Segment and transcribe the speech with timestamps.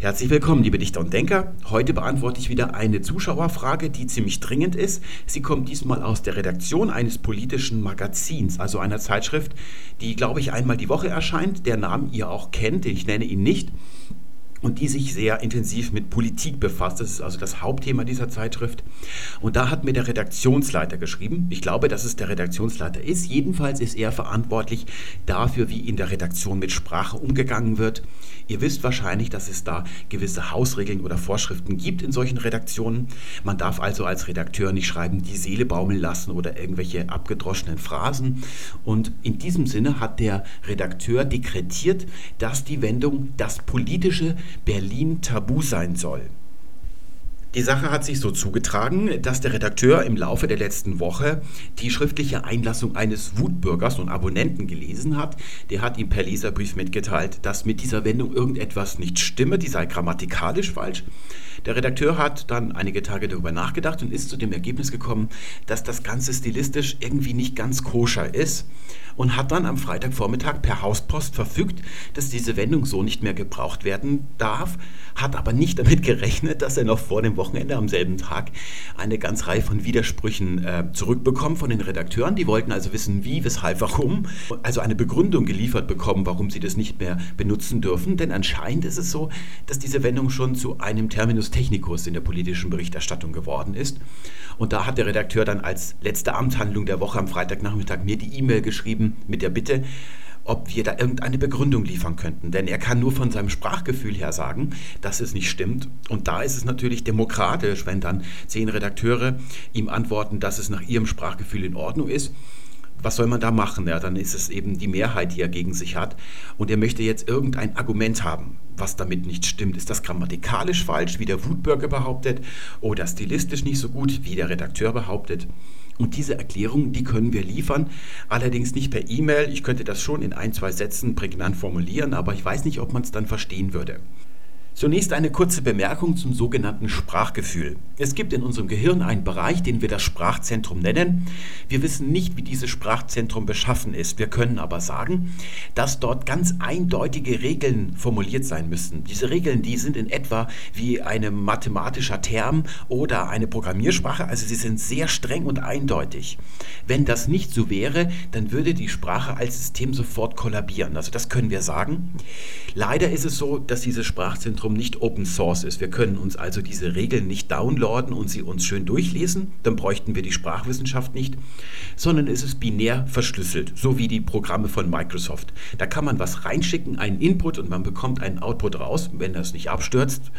[0.00, 1.52] Herzlich willkommen, liebe Dichter und Denker.
[1.68, 5.02] Heute beantworte ich wieder eine Zuschauerfrage, die ziemlich dringend ist.
[5.26, 9.52] Sie kommt diesmal aus der Redaktion eines politischen Magazins, also einer Zeitschrift,
[10.00, 13.42] die, glaube ich, einmal die Woche erscheint, der Namen ihr auch kennt, ich nenne ihn
[13.42, 13.72] nicht
[14.62, 17.00] und die sich sehr intensiv mit Politik befasst.
[17.00, 18.84] Das ist also das Hauptthema dieser Zeitschrift.
[19.40, 21.46] Und da hat mir der Redaktionsleiter geschrieben.
[21.50, 23.26] Ich glaube, dass es der Redaktionsleiter ist.
[23.26, 24.86] Jedenfalls ist er verantwortlich
[25.26, 28.02] dafür, wie in der Redaktion mit Sprache umgegangen wird.
[28.50, 33.06] Ihr wisst wahrscheinlich, dass es da gewisse Hausregeln oder Vorschriften gibt in solchen Redaktionen.
[33.44, 38.42] Man darf also als Redakteur nicht schreiben, die Seele baumeln lassen oder irgendwelche abgedroschenen Phrasen.
[38.84, 42.06] Und in diesem Sinne hat der Redakteur dekretiert,
[42.38, 46.22] dass die Wendung das politische Berlin tabu sein soll.
[47.56, 51.42] Die Sache hat sich so zugetragen, dass der Redakteur im Laufe der letzten Woche
[51.80, 55.36] die schriftliche Einlassung eines Wutbürgers und Abonnenten gelesen hat.
[55.68, 59.86] Der hat ihm per Leserbrief mitgeteilt, dass mit dieser Wendung irgendetwas nicht stimme, die sei
[59.86, 61.02] grammatikalisch falsch.
[61.66, 65.28] Der Redakteur hat dann einige Tage darüber nachgedacht und ist zu dem Ergebnis gekommen,
[65.66, 68.66] dass das Ganze stilistisch irgendwie nicht ganz koscher ist
[69.16, 71.82] und hat dann am Freitagvormittag per Hauspost verfügt,
[72.14, 74.78] dass diese Wendung so nicht mehr gebraucht werden darf,
[75.14, 78.50] hat aber nicht damit gerechnet, dass er noch vor dem Wochenende am selben Tag
[78.96, 82.34] eine ganz Reihe von Widersprüchen äh, zurückbekommt von den Redakteuren.
[82.34, 84.26] Die wollten also wissen, wie, weshalb, warum,
[84.62, 88.16] also eine Begründung geliefert bekommen, warum sie das nicht mehr benutzen dürfen.
[88.16, 89.28] Denn anscheinend ist es so,
[89.66, 93.98] dass diese Wendung schon zu einem Terminus technicus in der politischen Berichterstattung geworden ist.
[94.58, 98.34] Und da hat der Redakteur dann als letzte Amtshandlung der Woche am Freitagnachmittag mir die
[98.38, 99.84] E-Mail geschrieben, mit der Bitte,
[100.44, 102.50] ob wir da irgendeine Begründung liefern könnten.
[102.50, 104.70] Denn er kann nur von seinem Sprachgefühl her sagen,
[105.00, 105.88] dass es nicht stimmt.
[106.08, 109.38] Und da ist es natürlich demokratisch, wenn dann zehn Redakteure
[109.72, 112.34] ihm antworten, dass es nach ihrem Sprachgefühl in Ordnung ist.
[113.02, 113.86] Was soll man da machen?
[113.86, 116.16] Ja, dann ist es eben die Mehrheit, die er gegen sich hat.
[116.58, 119.76] Und er möchte jetzt irgendein Argument haben, was damit nicht stimmt.
[119.76, 122.44] Ist das grammatikalisch falsch, wie der Wutbürger behauptet,
[122.80, 125.46] oder stilistisch nicht so gut, wie der Redakteur behauptet?
[125.98, 127.90] Und diese Erklärung, die können wir liefern,
[128.28, 129.50] allerdings nicht per E-Mail.
[129.52, 132.94] Ich könnte das schon in ein, zwei Sätzen prägnant formulieren, aber ich weiß nicht, ob
[132.94, 134.00] man es dann verstehen würde.
[134.74, 137.76] Zunächst eine kurze Bemerkung zum sogenannten Sprachgefühl.
[137.98, 141.26] Es gibt in unserem Gehirn einen Bereich, den wir das Sprachzentrum nennen.
[141.68, 144.18] Wir wissen nicht, wie dieses Sprachzentrum beschaffen ist.
[144.18, 145.34] Wir können aber sagen,
[145.74, 149.04] dass dort ganz eindeutige Regeln formuliert sein müssen.
[149.04, 154.54] Diese Regeln, die sind in etwa wie ein mathematischer Term oder eine Programmiersprache, also sie
[154.54, 156.38] sind sehr streng und eindeutig.
[156.86, 160.96] Wenn das nicht so wäre, dann würde die Sprache als System sofort kollabieren.
[160.96, 162.14] Also das können wir sagen.
[162.74, 165.80] Leider ist es so, dass dieses Sprachzentrum Zentrum nicht Open Source ist.
[165.80, 170.14] Wir können uns also diese Regeln nicht downloaden und sie uns schön durchlesen, dann bräuchten
[170.14, 171.38] wir die Sprachwissenschaft nicht,
[171.96, 175.54] sondern es ist binär verschlüsselt, so wie die Programme von Microsoft.
[175.78, 179.54] Da kann man was reinschicken, einen Input und man bekommt einen Output raus, wenn das
[179.54, 180.30] nicht abstürzt.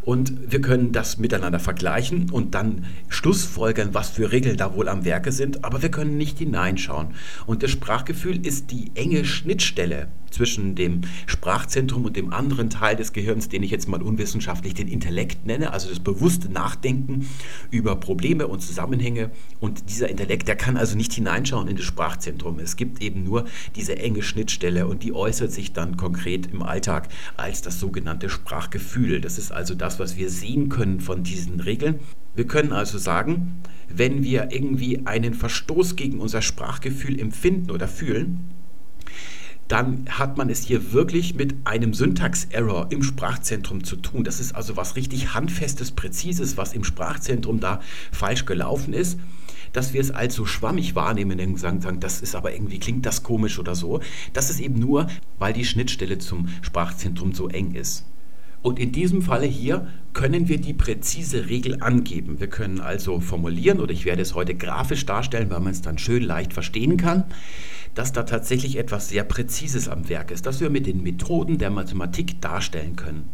[0.00, 5.04] Und wir können das miteinander vergleichen und dann schlussfolgern, was für Regeln da wohl am
[5.04, 7.14] Werke sind, aber wir können nicht hineinschauen.
[7.46, 13.12] Und das Sprachgefühl ist die enge Schnittstelle zwischen dem Sprachzentrum und dem anderen Teil des
[13.12, 17.28] Gehirns, den ich jetzt mal unwissenschaftlich den Intellekt nenne, also das bewusste Nachdenken
[17.70, 19.30] über Probleme und Zusammenhänge.
[19.60, 22.58] Und dieser Intellekt, der kann also nicht hineinschauen in das Sprachzentrum.
[22.58, 23.44] Es gibt eben nur
[23.76, 29.20] diese enge Schnittstelle und die äußert sich dann konkret im Alltag als das sogenannte Sprachgefühl.
[29.20, 32.00] Das ist also das, was wir sehen können von diesen Regeln.
[32.34, 38.40] Wir können also sagen, wenn wir irgendwie einen Verstoß gegen unser Sprachgefühl empfinden oder fühlen,
[39.72, 44.22] dann hat man es hier wirklich mit einem Syntax-Error im Sprachzentrum zu tun.
[44.22, 47.80] Das ist also was richtig Handfestes, Präzises, was im Sprachzentrum da
[48.12, 49.18] falsch gelaufen ist.
[49.72, 53.22] Dass wir es allzu schwammig wahrnehmen und sagen, sagen, das ist aber irgendwie, klingt das
[53.22, 54.00] komisch oder so.
[54.34, 55.06] Das ist eben nur,
[55.38, 58.04] weil die Schnittstelle zum Sprachzentrum so eng ist.
[58.60, 62.40] Und in diesem Falle hier können wir die präzise Regel angeben.
[62.40, 65.96] Wir können also formulieren, oder ich werde es heute grafisch darstellen, weil man es dann
[65.96, 67.24] schön leicht verstehen kann
[67.94, 71.70] dass da tatsächlich etwas sehr Präzises am Werk ist, das wir mit den Methoden der
[71.70, 73.28] Mathematik darstellen können.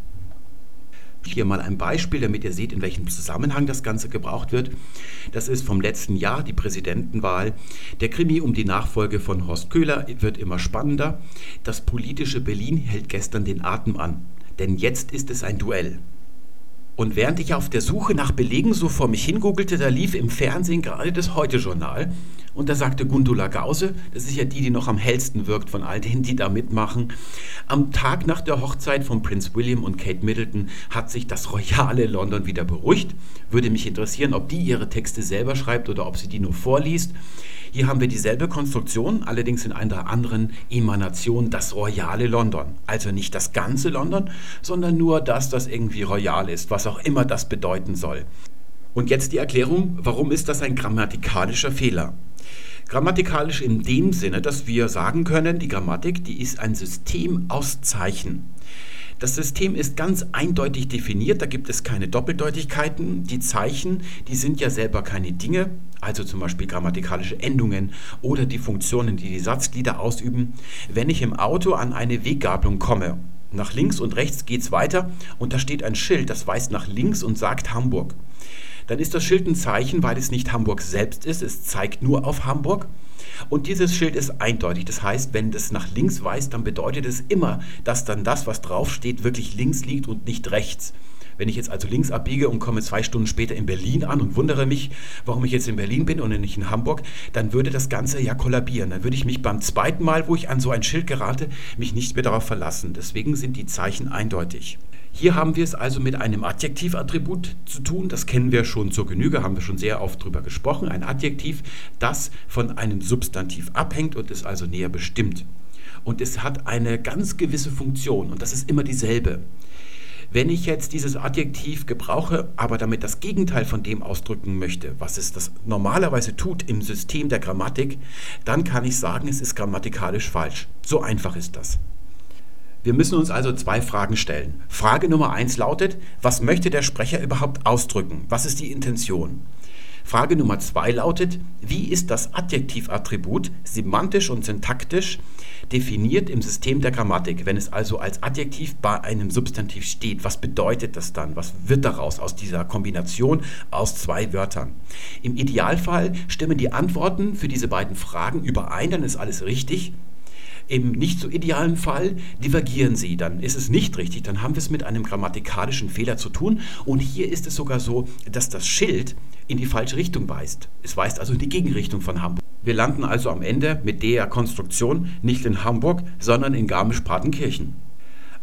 [1.25, 4.71] Hier mal ein Beispiel, damit ihr seht, in welchem Zusammenhang das Ganze gebraucht wird.
[5.33, 7.53] Das ist vom letzten Jahr, die Präsidentenwahl.
[7.99, 11.21] Der Krimi um die Nachfolge von Horst Köhler wird immer spannender.
[11.63, 14.25] Das politische Berlin hält gestern den Atem an,
[14.59, 15.99] denn jetzt ist es ein Duell.
[16.95, 20.29] Und während ich auf der Suche nach Belegen so vor mich hingoogelte, da lief im
[20.29, 22.11] Fernsehen gerade das Heute-Journal.
[22.59, 25.81] Und da sagte Gundula Gause, das ist ja die, die noch am hellsten wirkt von
[25.81, 27.13] all denen, die da mitmachen,
[27.67, 32.05] am Tag nach der Hochzeit von Prince William und Kate Middleton hat sich das royale
[32.05, 33.15] London wieder beruhigt.
[33.49, 37.13] Würde mich interessieren, ob die ihre Texte selber schreibt oder ob sie die nur vorliest.
[37.71, 42.75] Hier haben wir dieselbe Konstruktion, allerdings in einer anderen Emanation, das royale London.
[42.87, 47.23] Also nicht das ganze London, sondern nur das, das irgendwie royal ist, was auch immer
[47.23, 48.25] das bedeuten soll.
[48.93, 52.15] Und jetzt die Erklärung, warum ist das ein grammatikalischer Fehler?
[52.89, 57.81] Grammatikalisch in dem Sinne, dass wir sagen können, die Grammatik, die ist ein System aus
[57.81, 58.49] Zeichen.
[59.19, 63.25] Das System ist ganz eindeutig definiert, da gibt es keine Doppeldeutigkeiten.
[63.25, 65.69] Die Zeichen, die sind ja selber keine Dinge,
[66.01, 67.91] also zum Beispiel grammatikalische Endungen
[68.23, 70.53] oder die Funktionen, die die Satzglieder ausüben.
[70.91, 73.19] Wenn ich im Auto an eine Weggabelung komme,
[73.51, 76.87] nach links und rechts geht es weiter und da steht ein Schild, das weist nach
[76.87, 78.15] links und sagt Hamburg
[78.89, 81.43] dann ist das Schild ein Zeichen, weil es nicht Hamburg selbst ist.
[81.43, 82.87] Es zeigt nur auf Hamburg.
[83.47, 84.85] Und dieses Schild ist eindeutig.
[84.85, 88.61] Das heißt, wenn das nach links weist, dann bedeutet es immer, dass dann das, was
[88.61, 90.93] draufsteht, wirklich links liegt und nicht rechts.
[91.39, 94.35] Wenn ich jetzt also links abbiege und komme zwei Stunden später in Berlin an und
[94.35, 94.91] wundere mich,
[95.25, 97.01] warum ich jetzt in Berlin bin und nicht in Hamburg,
[97.31, 98.89] dann würde das Ganze ja kollabieren.
[98.89, 101.47] Dann würde ich mich beim zweiten Mal, wo ich an so ein Schild gerate,
[101.77, 102.91] mich nicht mehr darauf verlassen.
[102.93, 104.79] Deswegen sind die Zeichen eindeutig.
[105.13, 108.09] Hier haben wir es also mit einem Adjektivattribut zu tun.
[108.09, 110.89] Das kennen wir schon zur Genüge, haben wir schon sehr oft drüber gesprochen.
[110.89, 111.63] Ein Adjektiv,
[111.99, 115.45] das von einem Substantiv abhängt und ist also näher bestimmt.
[116.03, 119.39] Und es hat eine ganz gewisse Funktion und das ist immer dieselbe.
[120.31, 125.17] Wenn ich jetzt dieses Adjektiv gebrauche, aber damit das Gegenteil von dem ausdrücken möchte, was
[125.17, 127.97] es das normalerweise tut im System der Grammatik,
[128.45, 130.67] dann kann ich sagen, es ist grammatikalisch falsch.
[130.85, 131.79] So einfach ist das.
[132.83, 134.61] Wir müssen uns also zwei Fragen stellen.
[134.67, 138.25] Frage Nummer eins lautet, was möchte der Sprecher überhaupt ausdrücken?
[138.29, 139.41] Was ist die Intention?
[140.03, 145.19] Frage Nummer zwei lautet, wie ist das Adjektivattribut semantisch und syntaktisch
[145.71, 150.23] definiert im System der Grammatik, wenn es also als Adjektiv bei einem Substantiv steht?
[150.23, 151.35] Was bedeutet das dann?
[151.35, 154.73] Was wird daraus aus dieser Kombination aus zwei Wörtern?
[155.21, 159.93] Im Idealfall stimmen die Antworten für diese beiden Fragen überein, dann ist alles richtig.
[160.69, 164.59] Im nicht so idealen Fall divergieren sie, dann ist es nicht richtig, dann haben wir
[164.59, 166.61] es mit einem grammatikalischen Fehler zu tun.
[166.85, 169.15] Und hier ist es sogar so, dass das Schild
[169.47, 170.69] in die falsche Richtung weist.
[170.83, 172.45] Es weist also in die Gegenrichtung von Hamburg.
[172.61, 177.73] Wir landen also am Ende mit der Konstruktion nicht in Hamburg, sondern in Garmisch-Partenkirchen.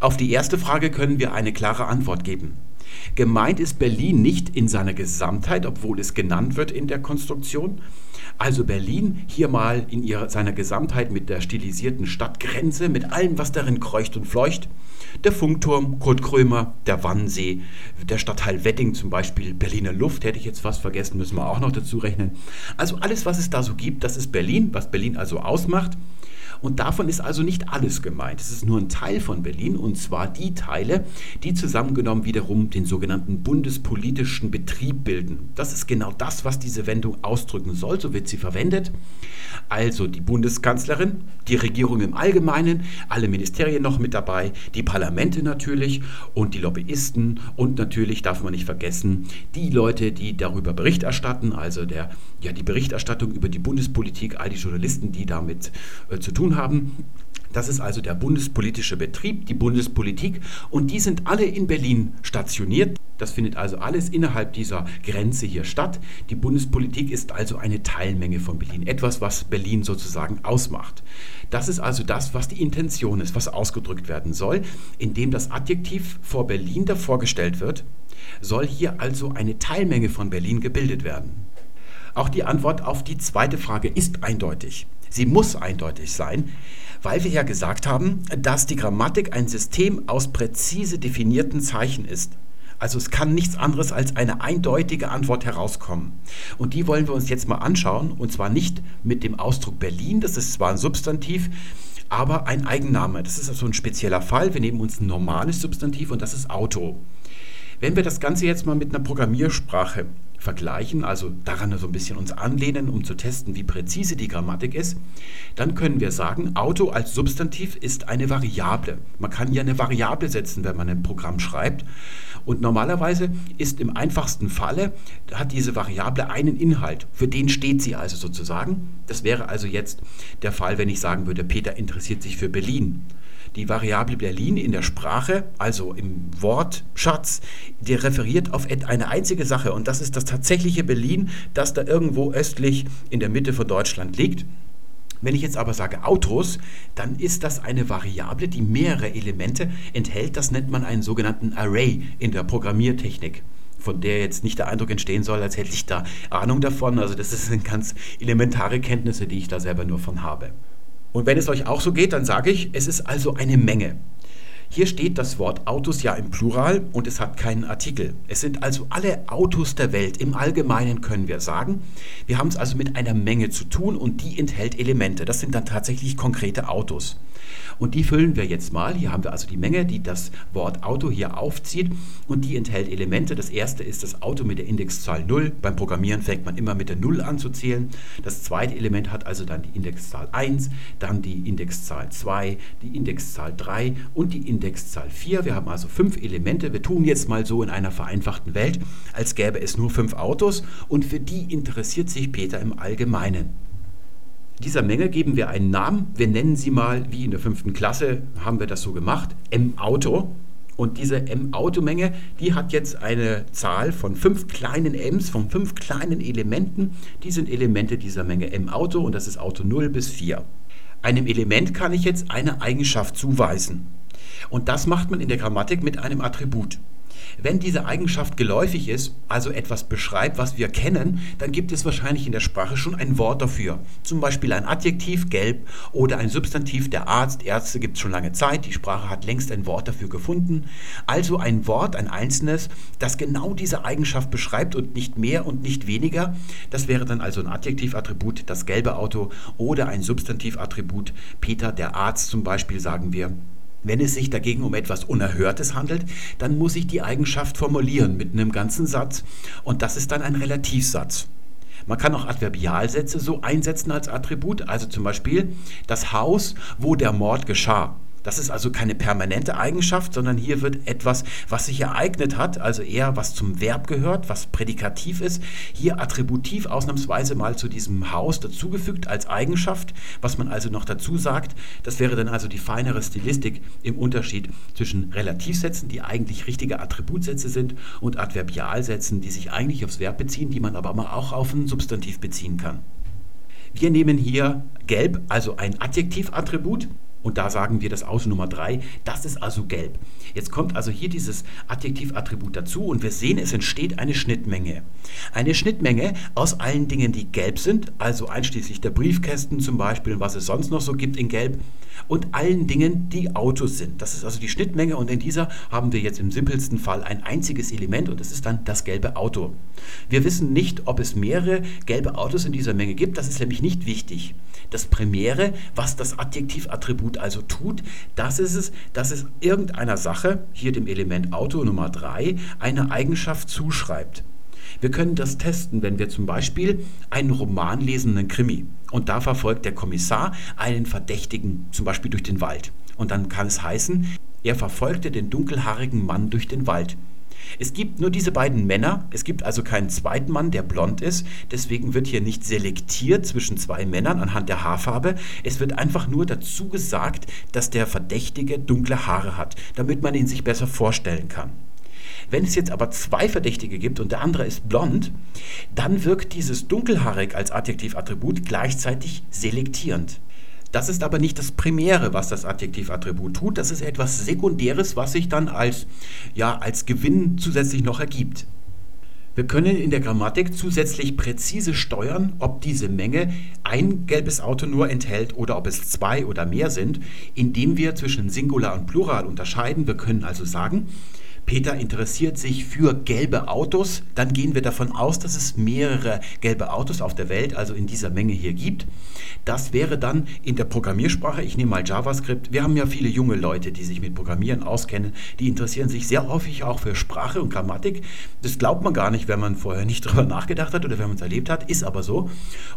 [0.00, 2.55] Auf die erste Frage können wir eine klare Antwort geben.
[3.14, 7.81] Gemeint ist Berlin nicht in seiner Gesamtheit, obwohl es genannt wird in der Konstruktion.
[8.38, 13.53] Also Berlin hier mal in ihrer, seiner Gesamtheit mit der stilisierten Stadtgrenze, mit allem, was
[13.53, 14.69] darin kreucht und fleucht.
[15.25, 17.62] Der Funkturm, Kurt Krömer, der Wannsee,
[18.09, 21.61] der Stadtteil Wedding zum Beispiel, Berliner Luft, hätte ich jetzt fast vergessen, müssen wir auch
[21.61, 22.33] noch dazu rechnen.
[22.77, 25.97] Also alles, was es da so gibt, das ist Berlin, was Berlin also ausmacht.
[26.67, 28.41] Und davon ist also nicht alles gemeint.
[28.41, 31.05] Es ist nur ein Teil von Berlin und zwar die Teile,
[31.45, 35.51] die zusammengenommen wiederum den sogenannten bundespolitischen Betrieb bilden.
[35.55, 38.01] Das ist genau das, was diese Wendung ausdrücken soll.
[38.01, 38.91] So wird sie verwendet.
[39.69, 46.03] Also die Bundeskanzlerin, die Regierung im Allgemeinen, alle Ministerien noch mit dabei, die Parlamente natürlich
[46.35, 51.53] und die Lobbyisten und natürlich darf man nicht vergessen, die Leute, die darüber Bericht erstatten,
[51.53, 52.11] also der,
[52.41, 55.71] ja, die Berichterstattung über die Bundespolitik, all die Journalisten, die damit
[56.11, 56.56] äh, zu tun haben.
[57.53, 62.99] Das ist also der bundespolitische Betrieb, die Bundespolitik und die sind alle in Berlin stationiert.
[63.19, 65.99] Das findet also alles innerhalb dieser Grenze hier statt.
[66.29, 71.03] Die Bundespolitik ist also eine Teilmenge von Berlin, etwas, was Berlin sozusagen ausmacht.
[71.49, 74.61] Das ist also das, was die Intention ist, was ausgedrückt werden soll,
[74.99, 77.85] indem das Adjektiv vor Berlin davor gestellt wird,
[78.43, 81.46] soll hier also eine Teilmenge von Berlin gebildet werden.
[82.15, 84.86] Auch die Antwort auf die zweite Frage ist eindeutig.
[85.10, 86.51] Sie muss eindeutig sein,
[87.03, 92.32] weil wir ja gesagt haben, dass die Grammatik ein System aus präzise definierten Zeichen ist.
[92.79, 96.13] Also es kann nichts anderes als eine eindeutige Antwort herauskommen.
[96.58, 100.20] Und die wollen wir uns jetzt mal anschauen, und zwar nicht mit dem Ausdruck Berlin,
[100.20, 101.48] das ist zwar ein Substantiv,
[102.08, 103.22] aber ein Eigenname.
[103.22, 104.53] Das ist also ein spezieller Fall.
[104.55, 106.96] Wir nehmen uns ein normales Substantiv und das ist Auto.
[107.81, 110.06] Wenn wir das Ganze jetzt mal mit einer Programmiersprache
[110.46, 114.76] vergleichen, also daran so ein bisschen uns anlehnen, um zu testen, wie präzise die Grammatik
[114.76, 114.96] ist,
[115.56, 118.98] dann können wir sagen, Auto als Substantiv ist eine Variable.
[119.19, 121.84] Man kann ja eine Variable setzen, wenn man ein Programm schreibt.
[122.44, 124.93] Und normalerweise ist im einfachsten Falle,
[125.34, 127.08] hat diese Variable einen Inhalt.
[127.10, 128.88] Für den steht sie also sozusagen.
[129.08, 130.00] Das wäre also jetzt
[130.43, 133.03] der Fall, wenn ich sagen würde, Peter interessiert sich für Berlin
[133.56, 137.41] die Variable Berlin in der Sprache, also im Wortschatz,
[137.81, 142.32] der referiert auf eine einzige Sache und das ist das tatsächliche Berlin, das da irgendwo
[142.32, 144.44] östlich in der Mitte von Deutschland liegt.
[145.22, 146.58] Wenn ich jetzt aber sage Autos,
[146.94, 150.36] dann ist das eine Variable, die mehrere Elemente enthält.
[150.36, 153.43] Das nennt man einen sogenannten Array in der Programmiertechnik.
[153.79, 156.98] von der jetzt nicht der Eindruck entstehen soll, als hätte ich da Ahnung davon.
[156.98, 160.51] Also das sind ganz elementare Kenntnisse, die ich da selber nur von habe.
[161.13, 163.96] Und wenn es euch auch so geht, dann sage ich, es ist also eine Menge.
[164.69, 168.15] Hier steht das Wort Autos ja im Plural und es hat keinen Artikel.
[168.29, 170.19] Es sind also alle Autos der Welt.
[170.19, 171.82] Im Allgemeinen können wir sagen.
[172.27, 175.25] Wir haben es also mit einer Menge zu tun und die enthält Elemente.
[175.25, 177.19] Das sind dann tatsächlich konkrete Autos.
[177.79, 178.94] Und die füllen wir jetzt mal.
[178.94, 181.93] Hier haben wir also die Menge, die das Wort Auto hier aufzieht
[182.27, 183.35] und die enthält Elemente.
[183.35, 185.53] Das erste ist das Auto mit der Indexzahl 0.
[185.63, 187.91] Beim Programmieren fängt man immer mit der 0 an zu zählen.
[188.23, 193.55] Das zweite Element hat also dann die Indexzahl 1, dann die Indexzahl 2, die Indexzahl
[193.56, 195.44] 3 und die Indexzahl 4.
[195.44, 196.72] Wir haben also fünf Elemente.
[196.72, 198.81] Wir tun jetzt mal so in einer vereinfachten Welt,
[199.13, 203.51] als gäbe es nur fünf Autos und für die interessiert sich Peter im Allgemeinen.
[204.63, 206.06] Dieser Menge geben wir einen Namen.
[206.15, 210.34] Wir nennen sie mal, wie in der fünften Klasse haben wir das so gemacht, M-Auto.
[210.77, 216.20] Und diese M-Auto-Menge, die hat jetzt eine Zahl von fünf kleinen M's, von fünf kleinen
[216.20, 216.93] Elementen.
[217.22, 220.44] Die sind Elemente dieser Menge M-Auto und das ist Auto 0 bis 4.
[221.03, 223.86] Einem Element kann ich jetzt eine Eigenschaft zuweisen.
[224.50, 226.79] Und das macht man in der Grammatik mit einem Attribut.
[227.43, 232.26] Wenn diese Eigenschaft geläufig ist, also etwas beschreibt, was wir kennen, dann gibt es wahrscheinlich
[232.26, 233.79] in der Sprache schon ein Wort dafür.
[234.03, 238.32] Zum Beispiel ein Adjektiv, gelb, oder ein Substantiv, der Arzt, Ärzte gibt es schon lange
[238.32, 240.65] Zeit, die Sprache hat längst ein Wort dafür gefunden.
[241.06, 245.86] Also ein Wort, ein einzelnes, das genau diese Eigenschaft beschreibt und nicht mehr und nicht
[245.86, 246.34] weniger.
[246.70, 252.29] Das wäre dann also ein Adjektivattribut, das gelbe Auto, oder ein Substantivattribut, Peter, der Arzt
[252.29, 253.32] zum Beispiel, sagen wir.
[253.86, 256.05] Wenn es sich dagegen um etwas Unerhörtes handelt,
[256.38, 259.22] dann muss ich die Eigenschaft formulieren mit einem ganzen Satz
[259.62, 261.28] und das ist dann ein Relativsatz.
[261.86, 265.52] Man kann auch Adverbialsätze so einsetzen als Attribut, also zum Beispiel
[265.86, 267.94] das Haus, wo der Mord geschah.
[268.27, 272.83] Das ist also keine permanente Eigenschaft, sondern hier wird etwas, was sich ereignet hat, also
[272.83, 275.41] eher was zum Verb gehört, was prädikativ ist,
[275.73, 281.17] hier attributiv ausnahmsweise mal zu diesem Haus dazugefügt als Eigenschaft, was man also noch dazu
[281.17, 281.55] sagt.
[281.85, 287.49] Das wäre dann also die feinere Stilistik im Unterschied zwischen Relativsätzen, die eigentlich richtige Attributsätze
[287.49, 291.69] sind, und Adverbialsätzen, die sich eigentlich aufs Verb beziehen, die man aber auch auf ein
[291.69, 292.81] Substantiv beziehen kann.
[293.73, 296.89] Wir nehmen hier gelb, also ein Adjektivattribut,
[297.27, 299.99] und da sagen wir das Auto Nummer 3, das ist also gelb.
[300.36, 304.82] Jetzt kommt also hier dieses Adjektivattribut dazu und wir sehen, es entsteht eine Schnittmenge.
[305.32, 310.20] Eine Schnittmenge aus allen Dingen, die gelb sind, also einschließlich der Briefkästen zum Beispiel und
[310.20, 311.58] was es sonst noch so gibt in gelb,
[312.08, 314.02] und allen Dingen, die Autos sind.
[314.02, 317.22] Das ist also die Schnittmenge und in dieser haben wir jetzt im simpelsten Fall ein
[317.22, 319.55] einziges Element und das ist dann das gelbe Auto.
[320.10, 323.62] Wir wissen nicht, ob es mehrere gelbe Autos in dieser Menge gibt, das ist nämlich
[323.62, 324.34] nicht wichtig.
[324.70, 327.82] Das Primäre, was das Adjektivattribut also tut,
[328.16, 333.49] das ist es, dass es irgendeiner Sache, hier dem Element Auto Nummer 3, eine Eigenschaft
[333.49, 334.25] zuschreibt.
[334.81, 338.67] Wir können das testen, wenn wir zum Beispiel einen Roman lesen, einen Krimi.
[338.91, 342.73] Und da verfolgt der Kommissar einen Verdächtigen, zum Beispiel durch den Wald.
[342.97, 344.06] Und dann kann es heißen,
[344.43, 346.97] er verfolgte den dunkelhaarigen Mann durch den Wald.
[347.58, 351.26] Es gibt nur diese beiden Männer, es gibt also keinen zweiten Mann, der blond ist,
[351.50, 356.26] deswegen wird hier nicht selektiert zwischen zwei Männern anhand der Haarfarbe, es wird einfach nur
[356.26, 361.50] dazu gesagt, dass der Verdächtige dunkle Haare hat, damit man ihn sich besser vorstellen kann.
[362.31, 365.12] Wenn es jetzt aber zwei Verdächtige gibt und der andere ist blond,
[365.74, 370.20] dann wirkt dieses dunkelhaarig als Adjektivattribut gleichzeitig selektierend.
[370.73, 373.58] Das ist aber nicht das Primäre, was das Adjektivattribut tut.
[373.58, 375.87] Das ist etwas Sekundäres, was sich dann als,
[376.35, 378.46] ja, als Gewinn zusätzlich noch ergibt.
[379.37, 384.89] Wir können in der Grammatik zusätzlich präzise steuern, ob diese Menge ein gelbes Auto nur
[384.89, 387.01] enthält oder ob es zwei oder mehr sind,
[387.35, 389.87] indem wir zwischen Singular und Plural unterscheiden.
[389.87, 390.89] Wir können also sagen,
[391.46, 396.72] Peter interessiert sich für gelbe Autos, dann gehen wir davon aus, dass es mehrere gelbe
[396.72, 398.88] Autos auf der Welt, also in dieser Menge hier gibt.
[399.44, 403.36] Das wäre dann in der Programmiersprache, ich nehme mal JavaScript, wir haben ja viele junge
[403.36, 407.50] Leute, die sich mit Programmieren auskennen, die interessieren sich sehr häufig auch für Sprache und
[407.50, 408.03] Grammatik.
[408.43, 411.17] Das glaubt man gar nicht, wenn man vorher nicht drüber nachgedacht hat oder wenn man
[411.17, 412.29] es erlebt hat, ist aber so.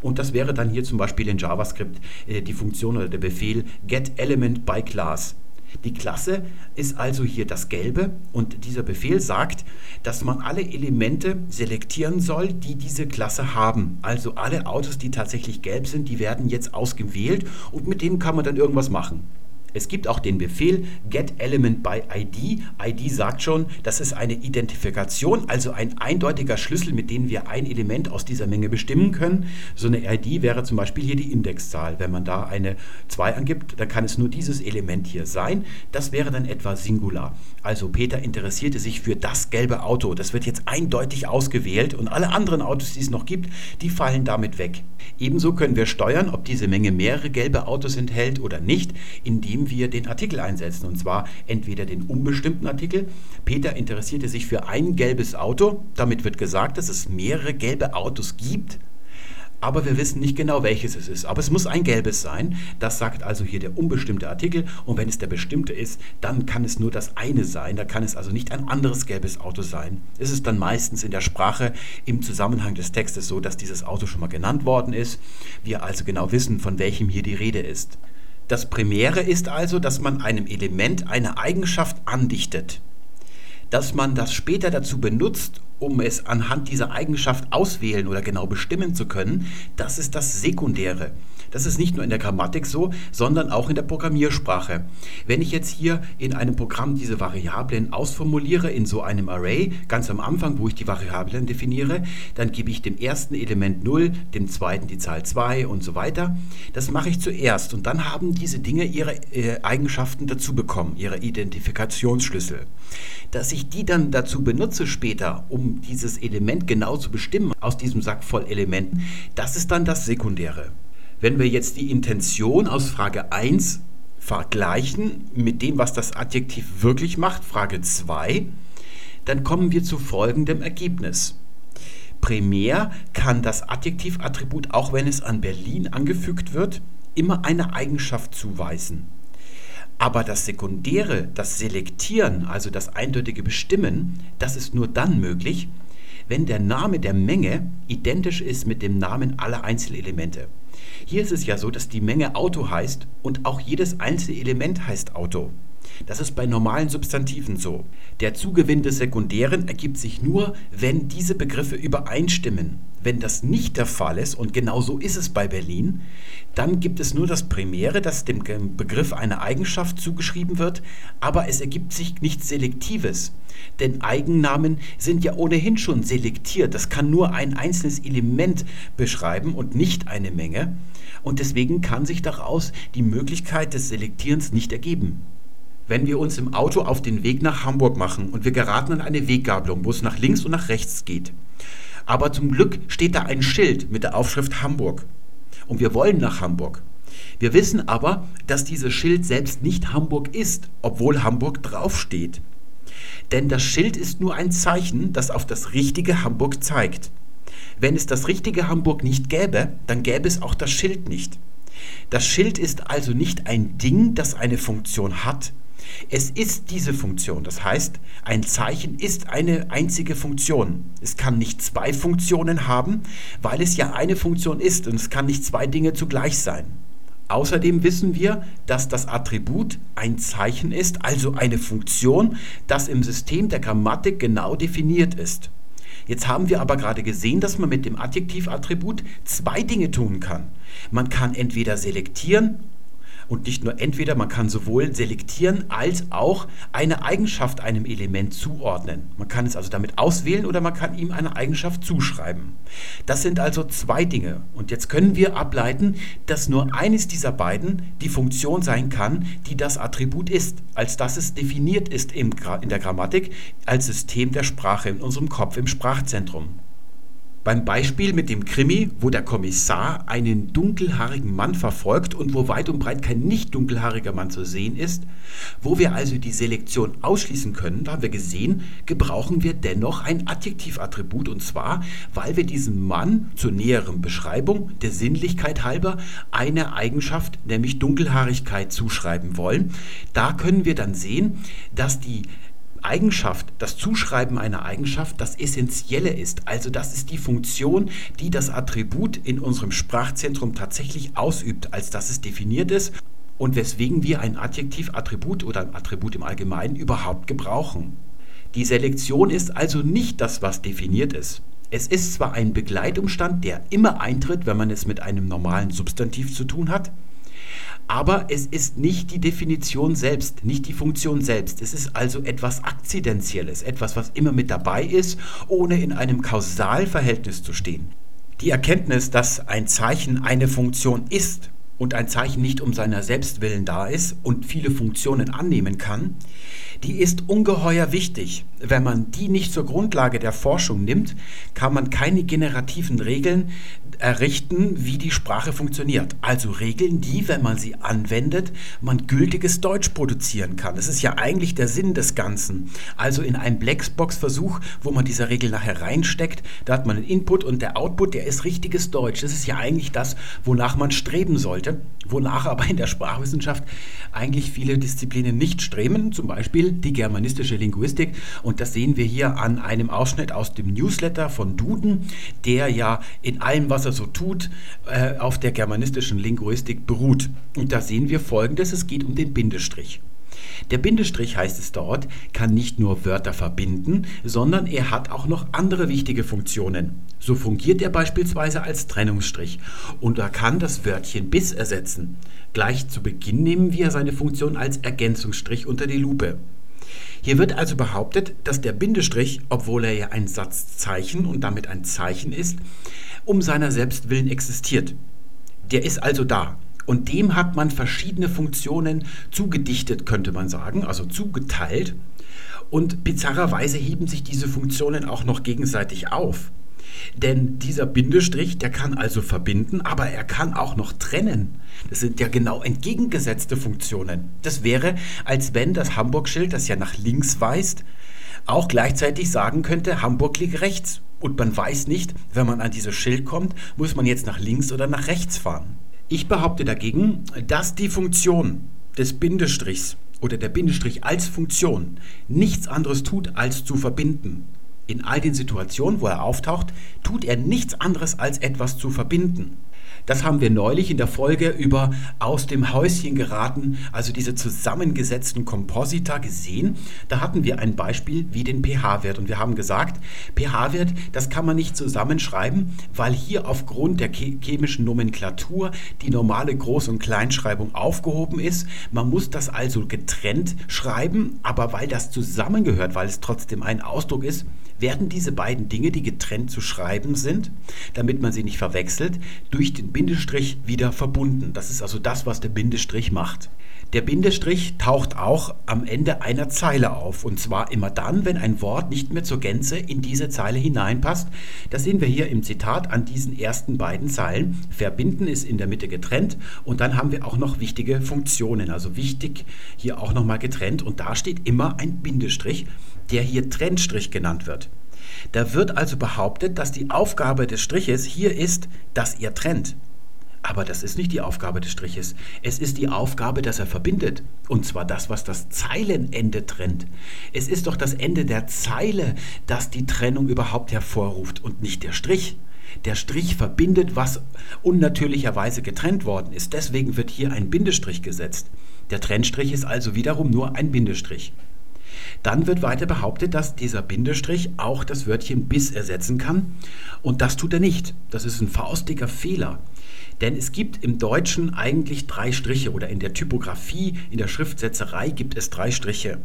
[0.02, 3.66] Und das wäre dann hier zum Beispiel in JavaScript äh, die Funktion oder der Befehl
[3.88, 5.36] getElementByClass.
[5.84, 6.44] Die Klasse
[6.76, 9.66] ist also hier das Gelbe und dieser Befehl sagt,
[10.04, 13.98] dass man alle Elemente selektieren soll, die diese Klasse haben.
[14.02, 18.36] Also alle Autos, die tatsächlich gelb sind, die werden jetzt ausgewählt und mit denen kann
[18.36, 19.24] man dann irgendwas machen.
[19.74, 22.62] Es gibt auch den Befehl getElement by ID.
[22.84, 27.66] ID sagt schon, das ist eine Identifikation, also ein eindeutiger Schlüssel, mit dem wir ein
[27.66, 29.48] Element aus dieser Menge bestimmen können.
[29.76, 32.00] So eine ID wäre zum Beispiel hier die Indexzahl.
[32.00, 32.76] Wenn man da eine
[33.08, 35.66] 2 angibt, dann kann es nur dieses Element hier sein.
[35.92, 37.36] Das wäre dann etwa Singular.
[37.62, 40.14] Also Peter interessierte sich für das gelbe Auto.
[40.14, 43.50] Das wird jetzt eindeutig ausgewählt und alle anderen Autos, die es noch gibt,
[43.82, 44.84] die fallen damit weg.
[45.18, 49.90] Ebenso können wir steuern, ob diese Menge mehrere gelbe Autos enthält oder nicht, indem wir
[49.90, 50.86] den Artikel einsetzen.
[50.86, 53.08] Und zwar entweder den unbestimmten Artikel.
[53.46, 55.84] Peter interessierte sich für ein gelbes Auto.
[55.96, 58.78] Damit wird gesagt, dass es mehrere gelbe Autos gibt
[59.62, 61.26] aber wir wissen nicht genau, welches es ist.
[61.26, 62.58] Aber es muss ein gelbes sein.
[62.80, 64.66] Das sagt also hier der unbestimmte Artikel.
[64.86, 67.76] Und wenn es der bestimmte ist, dann kann es nur das eine sein.
[67.76, 70.02] Da kann es also nicht ein anderes gelbes Auto sein.
[70.18, 71.74] Es ist dann meistens in der Sprache
[72.06, 75.20] im Zusammenhang des Textes so, dass dieses Auto schon mal genannt worden ist.
[75.64, 77.98] Wir also genau wissen, von welchem hier die Rede ist.
[78.50, 82.82] Das Primäre ist also, dass man einem Element eine Eigenschaft andichtet
[83.70, 88.96] dass man das später dazu benutzt, um es anhand dieser Eigenschaft auswählen oder genau bestimmen
[88.96, 91.12] zu können, das ist das Sekundäre.
[91.52, 94.86] Das ist nicht nur in der Grammatik so, sondern auch in der Programmiersprache.
[95.28, 100.10] Wenn ich jetzt hier in einem Programm diese Variablen ausformuliere in so einem Array, ganz
[100.10, 102.04] am Anfang, wo ich die Variablen definiere,
[102.36, 106.36] dann gebe ich dem ersten Element 0, dem zweiten die Zahl 2 und so weiter.
[106.74, 111.18] Das mache ich zuerst und dann haben diese Dinge ihre äh, Eigenschaften dazu bekommen, ihre
[111.18, 112.62] Identifikationsschlüssel.
[113.32, 118.02] Dass ich die dann dazu benutze später, um dieses Element genau zu bestimmen aus diesem
[118.02, 119.04] Sack voll Elementen,
[119.36, 120.72] das ist dann das Sekundäre.
[121.22, 123.82] Wenn wir jetzt die Intention aus Frage 1
[124.20, 128.46] vergleichen mit dem, was das Adjektiv wirklich macht, Frage 2,
[129.26, 131.38] dann kommen wir zu folgendem Ergebnis.
[132.22, 136.82] Primär kann das Adjektivattribut, auch wenn es an Berlin angefügt wird,
[137.16, 139.08] immer eine Eigenschaft zuweisen.
[139.98, 145.68] Aber das Sekundäre, das Selektieren, also das eindeutige Bestimmen, das ist nur dann möglich,
[146.30, 150.48] wenn der Name der Menge identisch ist mit dem Namen aller Einzelelemente.
[151.06, 154.88] Hier ist es ja so, dass die Menge Auto heißt und auch jedes einzelne Element
[154.88, 155.52] heißt Auto.
[156.06, 157.86] Das ist bei normalen Substantiven so.
[158.20, 162.80] Der Zugewinn des Sekundären ergibt sich nur, wenn diese Begriffe übereinstimmen.
[163.02, 166.02] Wenn das nicht der Fall ist, und genau so ist es bei Berlin,
[166.56, 168.44] dann gibt es nur das Primäre, das dem
[168.76, 170.82] Begriff eine Eigenschaft zugeschrieben wird,
[171.20, 173.32] aber es ergibt sich nichts Selektives.
[173.80, 176.74] Denn Eigennamen sind ja ohnehin schon selektiert.
[176.74, 178.66] Das kann nur ein einzelnes Element
[178.98, 180.76] beschreiben und nicht eine Menge.
[181.24, 185.22] Und deswegen kann sich daraus die Möglichkeit des Selektierens nicht ergeben.
[185.88, 189.02] Wenn wir uns im Auto auf den Weg nach Hamburg machen und wir geraten an
[189.02, 191.34] eine Weggabelung, wo es nach links und nach rechts geht,
[192.10, 195.06] aber zum Glück steht da ein Schild mit der Aufschrift Hamburg.
[195.68, 196.82] Und wir wollen nach Hamburg.
[197.38, 202.42] Wir wissen aber, dass dieses Schild selbst nicht Hamburg ist, obwohl Hamburg draufsteht.
[203.32, 207.12] Denn das Schild ist nur ein Zeichen, das auf das richtige Hamburg zeigt.
[207.80, 211.38] Wenn es das richtige Hamburg nicht gäbe, dann gäbe es auch das Schild nicht.
[212.10, 215.54] Das Schild ist also nicht ein Ding, das eine Funktion hat,
[216.10, 217.44] es ist diese Funktion.
[217.44, 220.86] Das heißt, ein Zeichen ist eine einzige Funktion.
[221.02, 223.02] Es kann nicht zwei Funktionen haben,
[223.42, 226.66] weil es ja eine Funktion ist und es kann nicht zwei Dinge zugleich sein.
[227.30, 233.50] Außerdem wissen wir, dass das Attribut ein Zeichen ist, also eine Funktion, das im System
[233.50, 235.52] der Grammatik genau definiert ist.
[236.08, 240.48] Jetzt haben wir aber gerade gesehen, dass man mit dem Adjektivattribut zwei Dinge tun kann.
[240.90, 242.62] Man kann entweder selektieren
[243.30, 249.12] und nicht nur entweder, man kann sowohl selektieren als auch eine Eigenschaft einem Element zuordnen.
[249.18, 252.54] Man kann es also damit auswählen oder man kann ihm eine Eigenschaft zuschreiben.
[253.06, 254.42] Das sind also zwei Dinge.
[254.54, 259.56] Und jetzt können wir ableiten, dass nur eines dieser beiden die Funktion sein kann, die
[259.56, 263.32] das Attribut ist, als dass es definiert ist in der Grammatik
[263.66, 266.60] als System der Sprache in unserem Kopf, im Sprachzentrum.
[267.50, 272.70] Beim Beispiel mit dem Krimi, wo der Kommissar einen dunkelhaarigen Mann verfolgt und wo weit
[272.70, 275.02] und breit kein nicht dunkelhaariger Mann zu sehen ist,
[275.60, 280.28] wo wir also die Selektion ausschließen können, da haben wir gesehen, gebrauchen wir dennoch ein
[280.28, 281.82] Adjektivattribut und zwar,
[282.14, 285.98] weil wir diesem Mann zur näheren Beschreibung der Sinnlichkeit halber
[286.30, 289.72] eine Eigenschaft, nämlich Dunkelhaarigkeit zuschreiben wollen.
[290.14, 291.40] Da können wir dann sehen,
[291.74, 292.22] dass die
[292.84, 296.48] Eigenschaft, das Zuschreiben einer Eigenschaft, das Essentielle ist.
[296.48, 297.90] Also das ist die Funktion,
[298.20, 302.94] die das Attribut in unserem Sprachzentrum tatsächlich ausübt, als dass es definiert ist
[303.38, 307.98] und weswegen wir ein Adjektivattribut oder ein Attribut im Allgemeinen überhaupt gebrauchen.
[308.56, 311.42] Die Selektion ist also nicht das, was definiert ist.
[311.72, 316.36] Es ist zwar ein Begleitumstand, der immer eintritt, wenn man es mit einem normalen Substantiv
[316.36, 316.92] zu tun hat,
[317.90, 321.60] Aber es ist nicht die Definition selbst, nicht die Funktion selbst.
[321.60, 327.42] Es ist also etwas Akzidentielles, etwas, was immer mit dabei ist, ohne in einem Kausalverhältnis
[327.42, 327.90] zu stehen.
[328.42, 331.50] Die Erkenntnis, dass ein Zeichen eine Funktion ist
[331.80, 336.14] und ein Zeichen nicht um seiner selbst willen da ist und viele Funktionen annehmen kann,
[336.84, 338.46] die ist ungeheuer wichtig.
[338.62, 341.16] Wenn man die nicht zur Grundlage der Forschung nimmt,
[341.54, 343.50] kann man keine generativen Regeln
[344.00, 346.16] errichten, wie die Sprache funktioniert.
[346.22, 350.76] Also Regeln, die, wenn man sie anwendet, man gültiges Deutsch produzieren kann.
[350.76, 352.70] Das ist ja eigentlich der Sinn des Ganzen.
[352.96, 357.44] Also in einem Blackbox-Versuch, wo man diese Regel nachher reinsteckt, da hat man einen Input
[357.44, 359.22] und der Output, der ist richtiges Deutsch.
[359.22, 363.64] Das ist ja eigentlich das, wonach man streben sollte, wonach aber in der Sprachwissenschaft
[364.12, 368.16] eigentlich viele Disziplinen nicht streben, zum Beispiel die germanistische Linguistik.
[368.44, 372.08] Und das sehen wir hier an einem Ausschnitt aus dem Newsletter von Duden,
[372.46, 374.50] der ja in allem, was er so tut,
[374.86, 377.30] äh, auf der germanistischen Linguistik beruht.
[377.56, 380.02] Und da sehen wir folgendes, es geht um den Bindestrich.
[380.72, 385.48] Der Bindestrich, heißt es dort, kann nicht nur Wörter verbinden, sondern er hat auch noch
[385.52, 387.02] andere wichtige Funktionen.
[387.20, 389.60] So fungiert er beispielsweise als Trennungsstrich
[390.00, 392.18] und er kann das Wörtchen bis ersetzen.
[392.54, 396.38] Gleich zu Beginn nehmen wir seine Funktion als Ergänzungsstrich unter die Lupe.
[397.22, 401.84] Hier wird also behauptet, dass der Bindestrich, obwohl er ja ein Satzzeichen und damit ein
[401.84, 402.58] Zeichen ist,
[403.26, 404.96] um seiner selbst willen existiert.
[405.72, 406.58] Der ist also da.
[406.86, 411.94] Und dem hat man verschiedene Funktionen zugedichtet, könnte man sagen, also zugeteilt.
[412.72, 416.52] Und bizarrerweise heben sich diese Funktionen auch noch gegenseitig auf.
[417.16, 421.60] Denn dieser Bindestrich, der kann also verbinden, aber er kann auch noch trennen.
[421.90, 424.30] Das sind ja genau entgegengesetzte Funktionen.
[424.42, 427.84] Das wäre, als wenn das Hamburg-Schild, das ja nach links weist,
[428.46, 431.02] auch gleichzeitig sagen könnte, Hamburg liegt rechts.
[431.20, 434.72] Und man weiß nicht, wenn man an dieses Schild kommt, muss man jetzt nach links
[434.72, 435.78] oder nach rechts fahren.
[436.08, 443.04] Ich behaupte dagegen, dass die Funktion des Bindestrichs oder der Bindestrich als Funktion nichts anderes
[443.04, 444.48] tut, als zu verbinden.
[444.90, 446.74] In all den Situationen, wo er auftaucht,
[447.04, 449.58] tut er nichts anderes als etwas zu verbinden.
[450.08, 455.46] Das haben wir neulich in der Folge über aus dem Häuschen geraten, also diese zusammengesetzten
[455.46, 456.76] Komposita gesehen.
[457.08, 460.04] Da hatten wir ein Beispiel wie den pH-Wert und wir haben gesagt,
[460.36, 465.70] pH-Wert, das kann man nicht zusammenschreiben, weil hier aufgrund der chemischen Nomenklatur
[466.02, 468.66] die normale Groß- und Kleinschreibung aufgehoben ist.
[468.92, 474.24] Man muss das also getrennt schreiben, aber weil das zusammengehört, weil es trotzdem ein Ausdruck
[474.24, 474.48] ist,
[474.82, 477.52] werden diese beiden Dinge, die getrennt zu schreiben sind,
[477.94, 479.20] damit man sie nicht verwechselt,
[479.52, 481.54] durch den Bindestrich wieder verbunden.
[481.54, 483.50] Das ist also das, was der Bindestrich macht.
[483.94, 488.62] Der Bindestrich taucht auch am Ende einer Zeile auf und zwar immer dann, wenn ein
[488.62, 491.28] Wort nicht mehr zur Gänze in diese Zeile hineinpasst.
[491.72, 494.62] Das sehen wir hier im Zitat an diesen ersten beiden Zeilen.
[494.70, 498.96] Verbinden ist in der Mitte getrennt und dann haben wir auch noch wichtige Funktionen, also
[498.96, 499.44] wichtig
[499.76, 502.68] hier auch nochmal getrennt und da steht immer ein Bindestrich
[503.12, 504.70] der hier Trennstrich genannt wird.
[505.32, 509.76] Da wird also behauptet, dass die Aufgabe des Striches hier ist, dass er trennt.
[510.42, 512.16] Aber das ist nicht die Aufgabe des Striches.
[512.42, 514.24] Es ist die Aufgabe, dass er verbindet.
[514.48, 516.88] Und zwar das, was das Zeilenende trennt.
[517.34, 519.16] Es ist doch das Ende der Zeile,
[519.48, 522.38] das die Trennung überhaupt hervorruft und nicht der Strich.
[522.86, 524.22] Der Strich verbindet, was
[524.64, 526.54] unnatürlicherweise getrennt worden ist.
[526.54, 528.50] Deswegen wird hier ein Bindestrich gesetzt.
[528.92, 531.34] Der Trennstrich ist also wiederum nur ein Bindestrich.
[532.24, 536.56] Dann wird weiter behauptet, dass dieser Bindestrich auch das Wörtchen bis ersetzen kann.
[537.02, 537.94] Und das tut er nicht.
[538.10, 539.60] Das ist ein faustdicker Fehler.
[540.22, 545.10] Denn es gibt im Deutschen eigentlich drei Striche oder in der Typografie, in der Schriftsetzerei
[545.10, 546.20] gibt es drei Striche.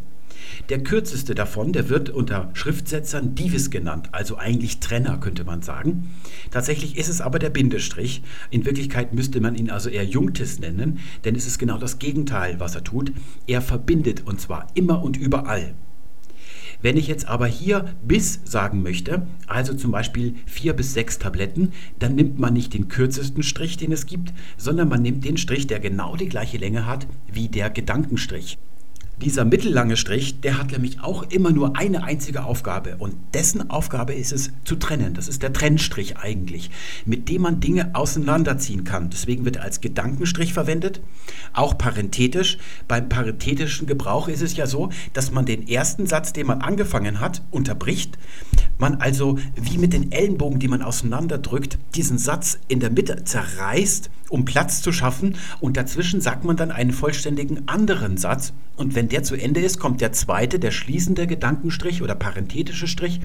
[0.69, 6.11] Der kürzeste davon, der wird unter Schriftsetzern Divis genannt, also eigentlich Trenner könnte man sagen.
[6.51, 8.23] Tatsächlich ist es aber der Bindestrich.
[8.51, 12.61] In Wirklichkeit müsste man ihn also eher Jungtis nennen, denn es ist genau das Gegenteil,
[12.61, 13.13] was er tut.
[13.47, 15.75] Er verbindet und zwar immer und überall.
[16.85, 21.73] Wenn ich jetzt aber hier bis sagen möchte, also zum Beispiel vier bis sechs Tabletten,
[21.99, 25.67] dann nimmt man nicht den kürzesten Strich, den es gibt, sondern man nimmt den Strich,
[25.67, 28.59] der genau die gleiche Länge hat wie der Gedankenstrich.
[29.25, 34.13] Dieser mittellange Strich, der hat nämlich auch immer nur eine einzige Aufgabe und dessen Aufgabe
[34.13, 35.15] ist es zu trennen.
[35.15, 36.71] Das ist der Trennstrich eigentlich,
[37.07, 39.09] mit dem man Dinge auseinanderziehen kann.
[39.09, 41.01] Deswegen wird er als Gedankenstrich verwendet,
[41.55, 42.59] auch parenthetisch.
[42.87, 47.21] Beim paritätischen Gebrauch ist es ja so, dass man den ersten Satz, den man angefangen
[47.21, 48.19] hat, unterbricht.
[48.77, 54.11] Man also wie mit den Ellenbogen, die man auseinanderdrückt, diesen Satz in der Mitte zerreißt,
[54.29, 59.09] um Platz zu schaffen und dazwischen sagt man dann einen vollständigen anderen Satz Und wenn
[59.09, 63.21] der zu Ende ist, kommt der zweite, der schließende Gedankenstrich oder parenthetische Strich.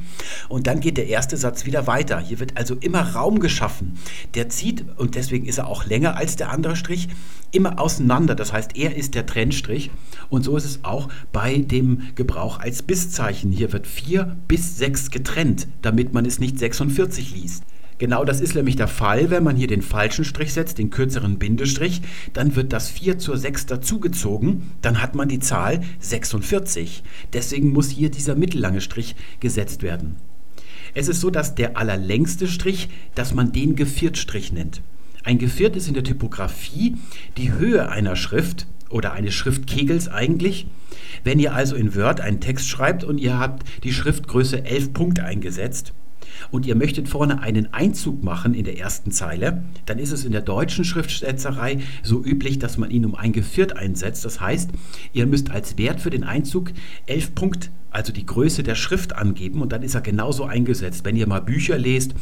[0.47, 2.19] Und dann geht der erste Satz wieder weiter.
[2.19, 3.97] Hier wird also immer Raum geschaffen.
[4.35, 7.07] Der zieht, und deswegen ist er auch länger als der andere Strich,
[7.51, 8.35] immer auseinander.
[8.35, 9.89] Das heißt, er ist der Trennstrich.
[10.29, 13.51] Und so ist es auch bei dem Gebrauch als Bisszeichen.
[13.51, 17.63] Hier wird 4 bis 6 getrennt, damit man es nicht 46 liest.
[17.99, 21.37] Genau das ist nämlich der Fall, wenn man hier den falschen Strich setzt, den kürzeren
[21.37, 27.03] Bindestrich, dann wird das 4 zur 6 dazugezogen, dann hat man die Zahl 46.
[27.33, 30.15] Deswegen muss hier dieser mittellange Strich gesetzt werden.
[30.93, 34.81] Es ist so, dass der allerlängste Strich, dass man den Geviertstrich nennt.
[35.25, 36.95] Ein Geviert ist in der Typografie
[37.35, 40.67] die Höhe einer Schrift oder eines Schriftkegels eigentlich.
[41.25, 45.19] Wenn ihr also in Word einen Text schreibt und ihr habt die Schriftgröße 11 Punkt
[45.19, 45.93] eingesetzt,
[46.51, 50.31] und ihr möchtet vorne einen Einzug machen in der ersten Zeile, dann ist es in
[50.31, 54.25] der deutschen Schriftsetzerei so üblich, dass man ihn um ein Geviert einsetzt.
[54.25, 54.71] Das heißt,
[55.13, 56.71] ihr müsst als Wert für den Einzug
[57.07, 61.05] 11 Punkt also die Größe der Schrift angeben und dann ist er genauso eingesetzt.
[61.05, 62.13] Wenn ihr mal Bücher lest,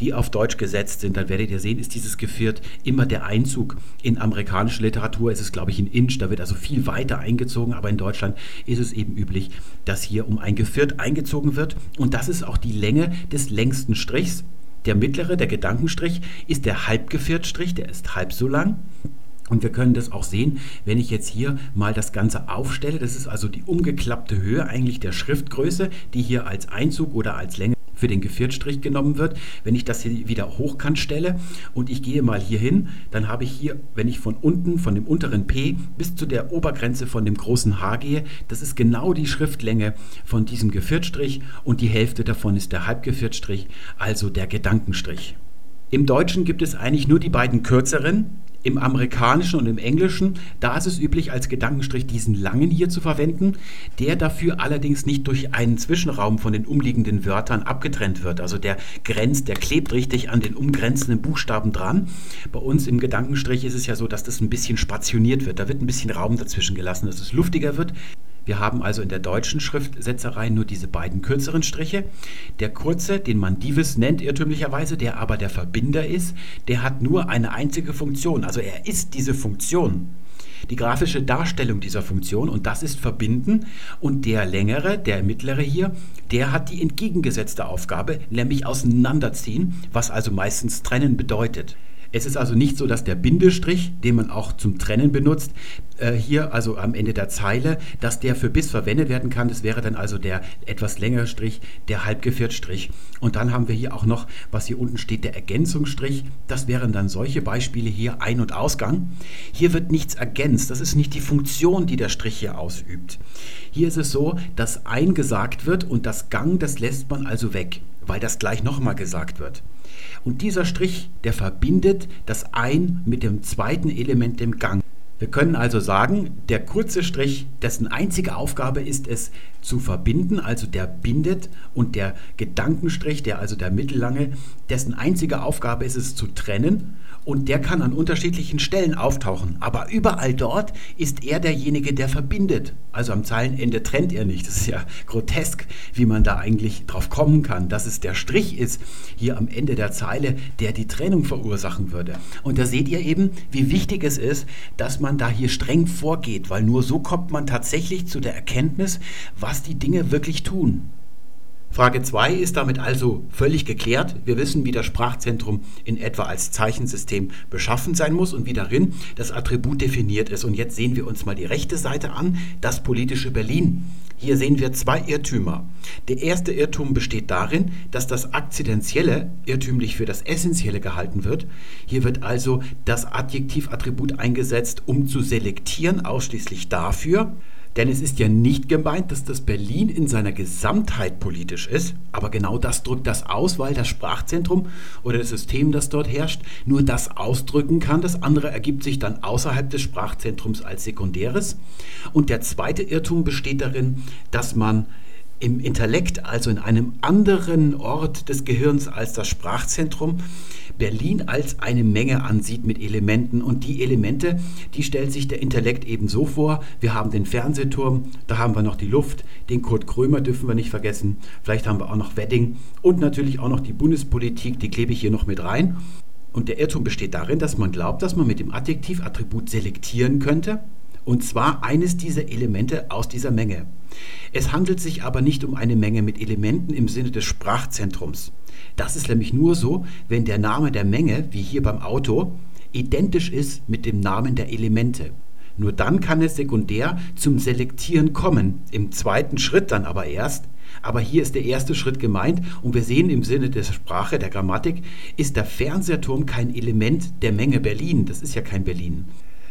[0.00, 3.76] die auf Deutsch gesetzt sind, dann werdet ihr sehen, ist dieses Geviert immer der Einzug.
[4.02, 7.74] In amerikanischer Literatur ist es, glaube ich, ein Inch, da wird also viel weiter eingezogen,
[7.74, 9.50] aber in Deutschland ist es eben üblich,
[9.84, 13.94] dass hier um ein Geviert eingezogen wird und das ist auch die Länge des längsten
[13.94, 14.44] Strichs.
[14.86, 18.78] Der mittlere, der Gedankenstrich, ist der Halbgeviertstrich, der ist halb so lang.
[19.50, 22.98] Und wir können das auch sehen, wenn ich jetzt hier mal das Ganze aufstelle.
[22.98, 27.58] Das ist also die umgeklappte Höhe eigentlich der Schriftgröße, die hier als Einzug oder als
[27.58, 29.36] Länge für den Geviertstrich genommen wird.
[29.62, 31.38] Wenn ich das hier wieder hochkant stelle
[31.74, 34.94] und ich gehe mal hier hin, dann habe ich hier, wenn ich von unten, von
[34.94, 39.12] dem unteren P bis zu der Obergrenze von dem großen H gehe, das ist genau
[39.12, 45.36] die Schriftlänge von diesem Geviertstrich und die Hälfte davon ist der Halbgeviertstrich, also der Gedankenstrich.
[45.90, 50.76] Im Deutschen gibt es eigentlich nur die beiden kürzeren, im Amerikanischen und im Englischen, da
[50.76, 53.54] ist es üblich, als Gedankenstrich diesen langen hier zu verwenden,
[53.98, 58.40] der dafür allerdings nicht durch einen Zwischenraum von den umliegenden Wörtern abgetrennt wird.
[58.40, 62.08] Also der grenzt, der klebt richtig an den umgrenzenden Buchstaben dran.
[62.52, 65.58] Bei uns im Gedankenstrich ist es ja so, dass das ein bisschen spationiert wird.
[65.58, 67.92] Da wird ein bisschen Raum dazwischen gelassen, dass es luftiger wird.
[68.44, 72.04] Wir haben also in der deutschen Schriftsetzerei nur diese beiden kürzeren Striche.
[72.58, 76.34] Der kurze, den man Divis nennt irrtümlicherweise, der aber der Verbinder ist,
[76.68, 78.44] der hat nur eine einzige Funktion.
[78.44, 80.08] Also er ist diese Funktion.
[80.68, 83.66] Die grafische Darstellung dieser Funktion und das ist verbinden
[84.00, 85.92] und der längere, der mittlere hier,
[86.30, 91.76] der hat die entgegengesetzte Aufgabe, nämlich auseinanderziehen, was also meistens trennen bedeutet.
[92.12, 95.52] Es ist also nicht so, dass der Bindestrich, den man auch zum Trennen benutzt,
[95.98, 99.48] äh, hier also am Ende der Zeile, dass der für bis verwendet werden kann.
[99.48, 102.90] Das wäre dann also der etwas längere Strich, der Halbgeviertstrich.
[103.20, 106.24] Und dann haben wir hier auch noch, was hier unten steht, der Ergänzungsstrich.
[106.48, 109.12] Das wären dann solche Beispiele hier Ein- und Ausgang.
[109.52, 110.70] Hier wird nichts ergänzt.
[110.70, 113.18] Das ist nicht die Funktion, die der Strich hier ausübt.
[113.70, 117.54] Hier ist es so, dass Ein gesagt wird und das Gang, das lässt man also
[117.54, 119.62] weg, weil das gleich nochmal gesagt wird.
[120.24, 124.82] Und dieser Strich, der verbindet das Ein mit dem zweiten Element, dem Gang.
[125.20, 129.30] Wir können also sagen, der kurze Strich, dessen einzige Aufgabe ist es
[129.62, 134.32] zu verbinden, also der bindet, und der Gedankenstrich, der also der mittellange,
[134.70, 139.56] dessen einzige Aufgabe ist es zu trennen und der kann an unterschiedlichen Stellen auftauchen.
[139.60, 142.74] Aber überall dort ist er derjenige, der verbindet.
[142.92, 144.46] Also am Zeilenende trennt er nicht.
[144.46, 148.58] Das ist ja grotesk, wie man da eigentlich drauf kommen kann, dass es der Strich
[148.58, 148.80] ist
[149.16, 152.14] hier am Ende der Zeile, der die Trennung verursachen würde.
[152.42, 156.50] Und da seht ihr eben, wie wichtig es ist, dass man da hier streng vorgeht,
[156.50, 158.98] weil nur so kommt man tatsächlich zu der Erkenntnis,
[159.38, 160.90] was die Dinge wirklich tun.
[161.72, 164.16] Frage 2 ist damit also völlig geklärt.
[164.24, 168.94] Wir wissen, wie das Sprachzentrum in etwa als Zeichensystem beschaffen sein muss und wie darin
[169.14, 170.42] das Attribut definiert ist.
[170.42, 173.84] Und jetzt sehen wir uns mal die rechte Seite an, das politische Berlin.
[174.16, 175.64] Hier sehen wir zwei Irrtümer.
[176.08, 181.46] Der erste Irrtum besteht darin, dass das Akzidentielle irrtümlich für das Essentielle gehalten wird.
[181.86, 187.36] Hier wird also das Adjektivattribut eingesetzt, um zu selektieren, ausschließlich dafür,
[187.76, 192.30] denn es ist ja nicht gemeint, dass das Berlin in seiner Gesamtheit politisch ist, aber
[192.30, 194.66] genau das drückt das aus, weil das Sprachzentrum
[195.02, 198.00] oder das System, das dort herrscht, nur das ausdrücken kann.
[198.00, 201.58] Das andere ergibt sich dann außerhalb des Sprachzentrums als sekundäres.
[202.12, 204.86] Und der zweite Irrtum besteht darin, dass man
[205.38, 210.18] im Intellekt, also in einem anderen Ort des Gehirns als das Sprachzentrum,
[210.80, 213.42] Berlin als eine Menge ansieht mit Elementen.
[213.42, 214.40] Und die Elemente,
[214.74, 216.64] die stellt sich der Intellekt eben so vor.
[216.80, 220.56] Wir haben den Fernsehturm, da haben wir noch die Luft, den Kurt Krömer dürfen wir
[220.56, 221.18] nicht vergessen.
[221.42, 225.00] Vielleicht haben wir auch noch Wedding und natürlich auch noch die Bundespolitik, die klebe ich
[225.00, 225.76] hier noch mit rein.
[226.32, 230.60] Und der Irrtum besteht darin, dass man glaubt, dass man mit dem Adjektivattribut selektieren könnte
[231.04, 233.66] und zwar eines dieser Elemente aus dieser Menge.
[234.32, 238.32] Es handelt sich aber nicht um eine Menge mit Elementen im Sinne des Sprachzentrums.
[238.76, 242.32] Das ist nämlich nur so, wenn der Name der Menge, wie hier beim Auto,
[242.72, 245.12] identisch ist mit dem Namen der Elemente.
[245.56, 250.44] Nur dann kann es sekundär zum Selektieren kommen, im zweiten Schritt dann aber erst.
[250.82, 254.30] Aber hier ist der erste Schritt gemeint und wir sehen im Sinne der Sprache, der
[254.30, 254.82] Grammatik,
[255.16, 258.06] ist der Fernsehturm kein Element der Menge Berlin.
[258.06, 259.06] Das ist ja kein Berlin.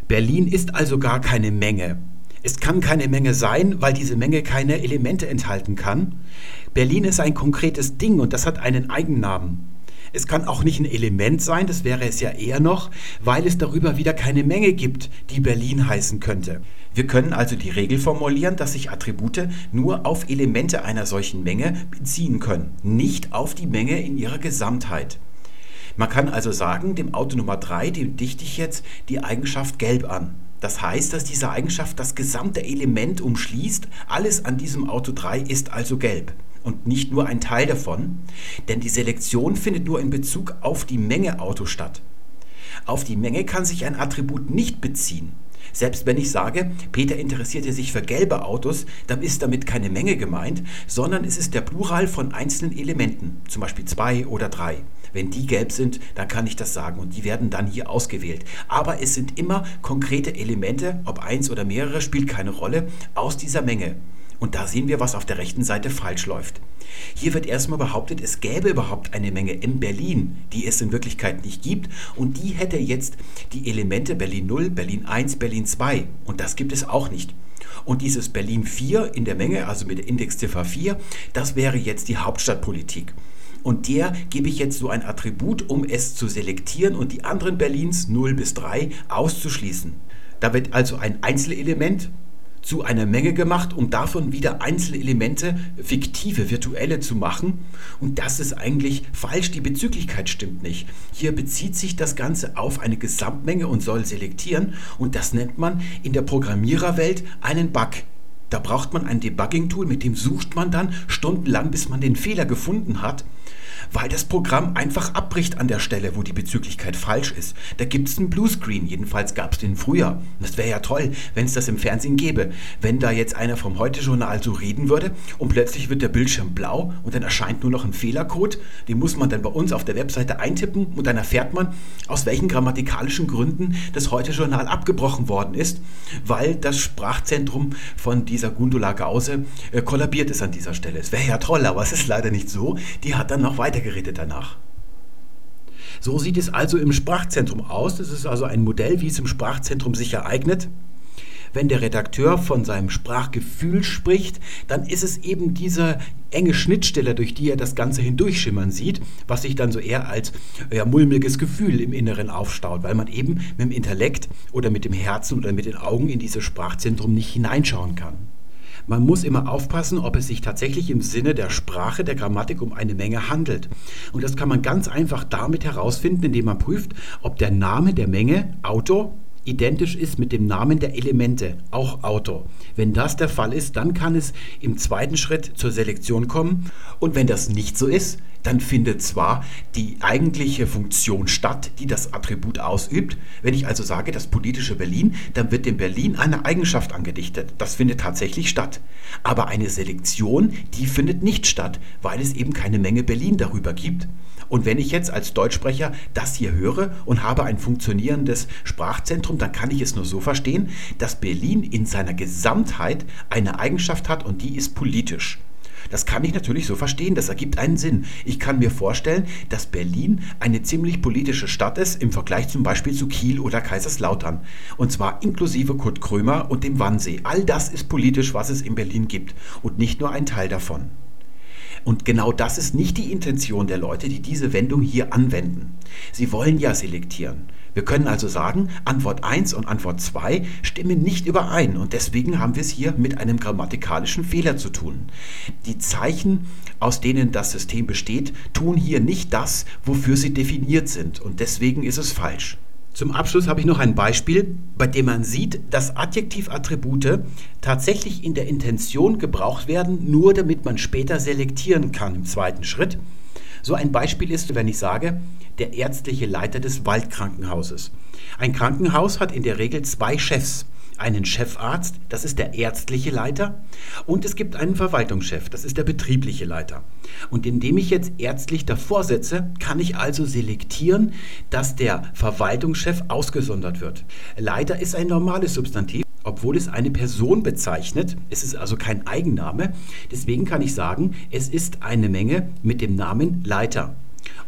[0.08, 2.00] Berlin ist also gar keine Menge.
[2.42, 6.16] Es kann keine Menge sein, weil diese Menge keine Elemente enthalten kann.
[6.74, 9.68] Berlin ist ein konkretes Ding und das hat einen Eigennamen.
[10.14, 12.92] Es kann auch nicht ein Element sein, das wäre es ja eher noch,
[13.24, 16.62] weil es darüber wieder keine Menge gibt, die Berlin heißen könnte.
[16.94, 21.76] Wir können also die Regel formulieren, dass sich Attribute nur auf Elemente einer solchen Menge
[21.90, 25.20] beziehen können, nicht auf die Menge in ihrer Gesamtheit.
[25.98, 30.10] Man kann also sagen, dem Auto Nummer 3, dem dichte ich jetzt die Eigenschaft gelb
[30.10, 30.36] an.
[30.60, 33.88] Das heißt, dass diese Eigenschaft das gesamte Element umschließt.
[34.08, 38.20] Alles an diesem Auto 3 ist also gelb und nicht nur ein Teil davon,
[38.68, 42.02] denn die Selektion findet nur in Bezug auf die Menge Auto statt.
[42.86, 45.34] Auf die Menge kann sich ein Attribut nicht beziehen.
[45.72, 50.18] Selbst wenn ich sage, Peter interessierte sich für gelbe Autos, dann ist damit keine Menge
[50.18, 54.78] gemeint, sondern es ist der Plural von einzelnen Elementen, zum Beispiel zwei oder drei.
[55.14, 58.46] Wenn die gelb sind, dann kann ich das sagen und die werden dann hier ausgewählt.
[58.68, 63.62] Aber es sind immer konkrete Elemente, ob eins oder mehrere, spielt keine Rolle, aus dieser
[63.62, 63.96] Menge.
[64.40, 66.62] Und da sehen wir, was auf der rechten Seite falsch läuft.
[67.14, 71.44] Hier wird erstmal behauptet, es gäbe überhaupt eine Menge in Berlin, die es in Wirklichkeit
[71.44, 71.90] nicht gibt.
[72.16, 73.18] Und die hätte jetzt
[73.54, 76.08] die Elemente Berlin 0, Berlin 1, Berlin 2.
[76.26, 77.34] Und das gibt es auch nicht.
[77.86, 80.98] Und dieses Berlin 4 in der Menge, also mit der Indexziffer 4,
[81.34, 83.14] das wäre jetzt die Hauptstadtpolitik.
[83.62, 87.58] Und der gebe ich jetzt so ein Attribut, um es zu selektieren und die anderen
[87.58, 89.94] Berlins 0 bis 3 auszuschließen.
[90.40, 92.10] Da wird also ein Einzelelement
[92.62, 97.60] zu einer Menge gemacht, um davon wieder Einzelelemente, fiktive, virtuelle zu machen.
[98.00, 100.88] Und das ist eigentlich falsch, die Bezüglichkeit stimmt nicht.
[101.14, 105.82] Hier bezieht sich das Ganze auf eine Gesamtmenge und soll selektieren und das nennt man
[106.04, 107.90] in der Programmiererwelt einen Bug.
[108.50, 112.46] Da braucht man ein Debugging-Tool, mit dem sucht man dann stundenlang, bis man den Fehler
[112.46, 113.24] gefunden hat
[113.94, 117.56] weil das Programm einfach abbricht an der Stelle, wo die Bezüglichkeit falsch ist.
[117.78, 120.22] Da gibt es einen Bluescreen, jedenfalls gab es den früher.
[120.40, 122.52] Das wäre ja toll, wenn es das im Fernsehen gäbe.
[122.82, 126.94] Wenn da jetzt einer vom Heute-Journal so reden würde und plötzlich wird der Bildschirm blau
[127.04, 129.96] und dann erscheint nur noch ein Fehlercode, den muss man dann bei uns auf der
[129.96, 131.74] Webseite eintippen und dann erfährt man,
[132.08, 135.82] aus welchen grammatikalischen Gründen das Heute-Journal abgebrochen worden ist,
[136.26, 141.00] weil das Sprachzentrum von dieser Gundula Gause äh, kollabiert ist an dieser Stelle.
[141.00, 142.78] Es wäre ja toll, aber es ist leider nicht so.
[143.04, 144.58] Die hat dann noch weiter weitergeredet danach.
[146.02, 147.98] So sieht es also im Sprachzentrum aus.
[147.98, 150.70] Das ist also ein Modell, wie es im Sprachzentrum sich ereignet.
[151.52, 155.98] Wenn der Redakteur von seinem Sprachgefühl spricht, dann ist es eben diese
[156.30, 160.32] enge Schnittstelle, durch die er das Ganze hindurchschimmern sieht, was sich dann so eher als
[160.72, 164.94] ja, mulmiges Gefühl im Inneren aufstaut, weil man eben mit dem Intellekt oder mit dem
[164.94, 168.14] Herzen oder mit den Augen in dieses Sprachzentrum nicht hineinschauen kann.
[168.90, 172.74] Man muss immer aufpassen, ob es sich tatsächlich im Sinne der Sprache, der Grammatik um
[172.74, 173.70] eine Menge handelt.
[174.14, 178.08] Und das kann man ganz einfach damit herausfinden, indem man prüft, ob der Name der
[178.08, 179.14] Menge Auto
[179.50, 182.46] identisch ist mit dem Namen der Elemente, auch Auto.
[182.76, 186.72] Wenn das der Fall ist, dann kann es im zweiten Schritt zur Selektion kommen.
[187.00, 189.44] Und wenn das nicht so ist, dann findet zwar
[189.76, 193.18] die eigentliche Funktion statt, die das Attribut ausübt.
[193.42, 197.54] Wenn ich also sage, das politische Berlin, dann wird dem Berlin eine Eigenschaft angedichtet.
[197.58, 198.80] Das findet tatsächlich statt.
[199.24, 204.08] Aber eine Selektion, die findet nicht statt, weil es eben keine Menge Berlin darüber gibt.
[204.50, 209.52] Und wenn ich jetzt als Deutschsprecher das hier höre und habe ein funktionierendes Sprachzentrum, dann
[209.52, 214.42] kann ich es nur so verstehen, dass Berlin in seiner Gesamtheit eine Eigenschaft hat und
[214.42, 215.40] die ist politisch.
[215.90, 218.06] Das kann ich natürlich so verstehen, das ergibt einen Sinn.
[218.26, 222.94] Ich kann mir vorstellen, dass Berlin eine ziemlich politische Stadt ist im Vergleich zum Beispiel
[222.94, 224.42] zu Kiel oder Kaiserslautern.
[224.78, 227.22] Und zwar inklusive Kurt Krömer und dem Wannsee.
[227.24, 229.34] All das ist politisch, was es in Berlin gibt
[229.64, 230.92] und nicht nur ein Teil davon.
[231.84, 235.78] Und genau das ist nicht die Intention der Leute, die diese Wendung hier anwenden.
[236.12, 237.48] Sie wollen ja selektieren.
[237.74, 242.56] Wir können also sagen, Antwort 1 und Antwort 2 stimmen nicht überein und deswegen haben
[242.56, 245.06] wir es hier mit einem grammatikalischen Fehler zu tun.
[245.66, 246.48] Die Zeichen,
[246.80, 251.84] aus denen das System besteht, tun hier nicht das, wofür sie definiert sind und deswegen
[251.84, 252.58] ist es falsch.
[252.94, 257.20] Zum Abschluss habe ich noch ein Beispiel, bei dem man sieht, dass Adjektivattribute
[257.62, 262.98] tatsächlich in der Intention gebraucht werden, nur damit man später selektieren kann im zweiten Schritt.
[263.62, 265.22] So ein Beispiel ist, wenn ich sage,
[265.60, 267.92] der ärztliche Leiter des Waldkrankenhauses.
[268.38, 270.66] Ein Krankenhaus hat in der Regel zwei Chefs.
[271.00, 273.64] Einen Chefarzt, das ist der ärztliche Leiter,
[274.06, 276.84] und es gibt einen Verwaltungschef, das ist der betriebliche Leiter.
[277.30, 281.14] Und indem ich jetzt ärztlich davor setze, kann ich also selektieren,
[281.50, 284.06] dass der Verwaltungschef ausgesondert wird.
[284.38, 288.18] Leiter ist ein normales Substantiv obwohl es eine Person bezeichnet.
[288.30, 289.74] Es ist also kein Eigenname.
[290.12, 293.96] Deswegen kann ich sagen, es ist eine Menge mit dem Namen Leiter.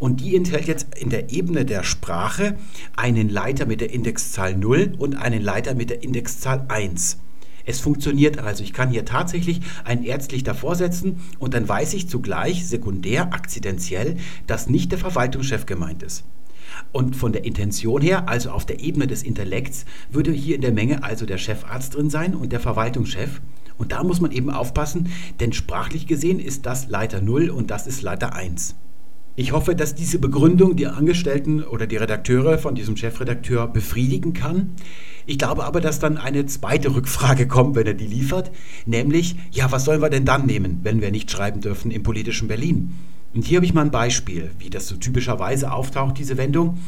[0.02, 2.58] Und die enthält jetzt in der Ebene der Sprache
[2.96, 7.20] einen Leiter mit der Indexzahl 0 und einen Leiter mit der Indexzahl 1.
[7.68, 8.64] Es funktioniert also.
[8.64, 14.18] Ich kann hier tatsächlich ein ärztlich davor setzen und dann weiß ich zugleich sekundär, akzidentiell,
[14.48, 16.24] dass nicht der Verwaltungschef gemeint ist.
[16.92, 20.72] Und von der Intention her, also auf der Ebene des Intellekts, würde hier in der
[20.72, 23.40] Menge also der Chefarzt drin sein und der Verwaltungschef.
[23.78, 27.86] Und da muss man eben aufpassen, denn sprachlich gesehen ist das Leiter 0 und das
[27.86, 28.74] ist Leiter 1.
[29.38, 34.72] Ich hoffe, dass diese Begründung die Angestellten oder die Redakteure von diesem Chefredakteur befriedigen kann.
[35.26, 38.52] Ich glaube aber, dass dann eine zweite Rückfrage kommt, wenn er die liefert,
[38.86, 42.50] nämlich, ja, was sollen wir denn dann nehmen, wenn wir nicht schreiben dürfen im politischen
[42.50, 42.94] Berlin?
[43.34, 46.80] Und hier habe ich mal ein Beispiel, wie das so typischerweise auftaucht, diese Wendung.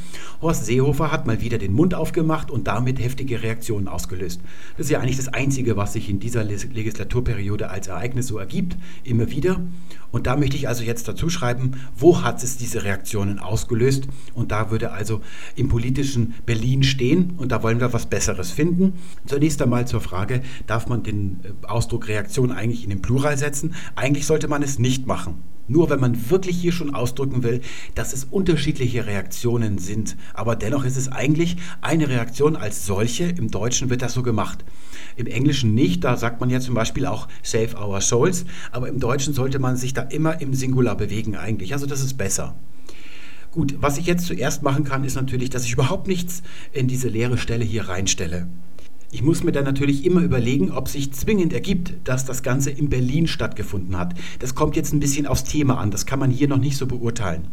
[0.42, 4.42] Horst Seehofer hat mal wieder den Mund aufgemacht und damit heftige Reaktionen ausgelöst.
[4.76, 8.76] Das ist ja eigentlich das Einzige, was sich in dieser Legislaturperiode als Ereignis so ergibt,
[9.06, 9.62] immer wieder.
[10.12, 14.08] Und da möchte ich also jetzt dazu schreiben, wo hat es diese Reaktionen ausgelöst?
[14.34, 15.22] Und da würde also
[15.56, 18.94] im politischen Berlin stehen und da wollen wir was Besseres finden.
[19.26, 23.76] Zunächst einmal zur Frage, darf man den äh, Ausdruck Reaktion eigentlich in den Plural setzen?
[23.96, 25.53] Eigentlich sollte man es nicht machen.
[25.68, 27.62] Nur wenn man wirklich hier schon ausdrücken will,
[27.96, 30.18] dass es unterschiedliche Reaktionen sind.
[30.34, 33.26] Aber dennoch ist es eigentlich eine Reaktion als solche.
[33.26, 34.66] Im Deutschen wird das so gemacht.
[35.16, 36.04] Im Englischen nicht.
[36.04, 38.46] Da sagt man ja zum Beispiel auch Save Our Souls.
[38.72, 41.74] Aber im Deutschen sollte man sich da immer im Singular bewegen eigentlich.
[41.74, 42.56] Also das ist besser.
[43.52, 46.42] Gut, was ich jetzt zuerst machen kann, ist natürlich, dass ich überhaupt nichts
[46.72, 48.48] in diese leere Stelle hier reinstelle.
[49.14, 52.90] Ich muss mir dann natürlich immer überlegen, ob sich zwingend ergibt, dass das Ganze in
[52.90, 54.16] Berlin stattgefunden hat.
[54.40, 56.88] Das kommt jetzt ein bisschen aufs Thema an, das kann man hier noch nicht so
[56.88, 57.48] beurteilen.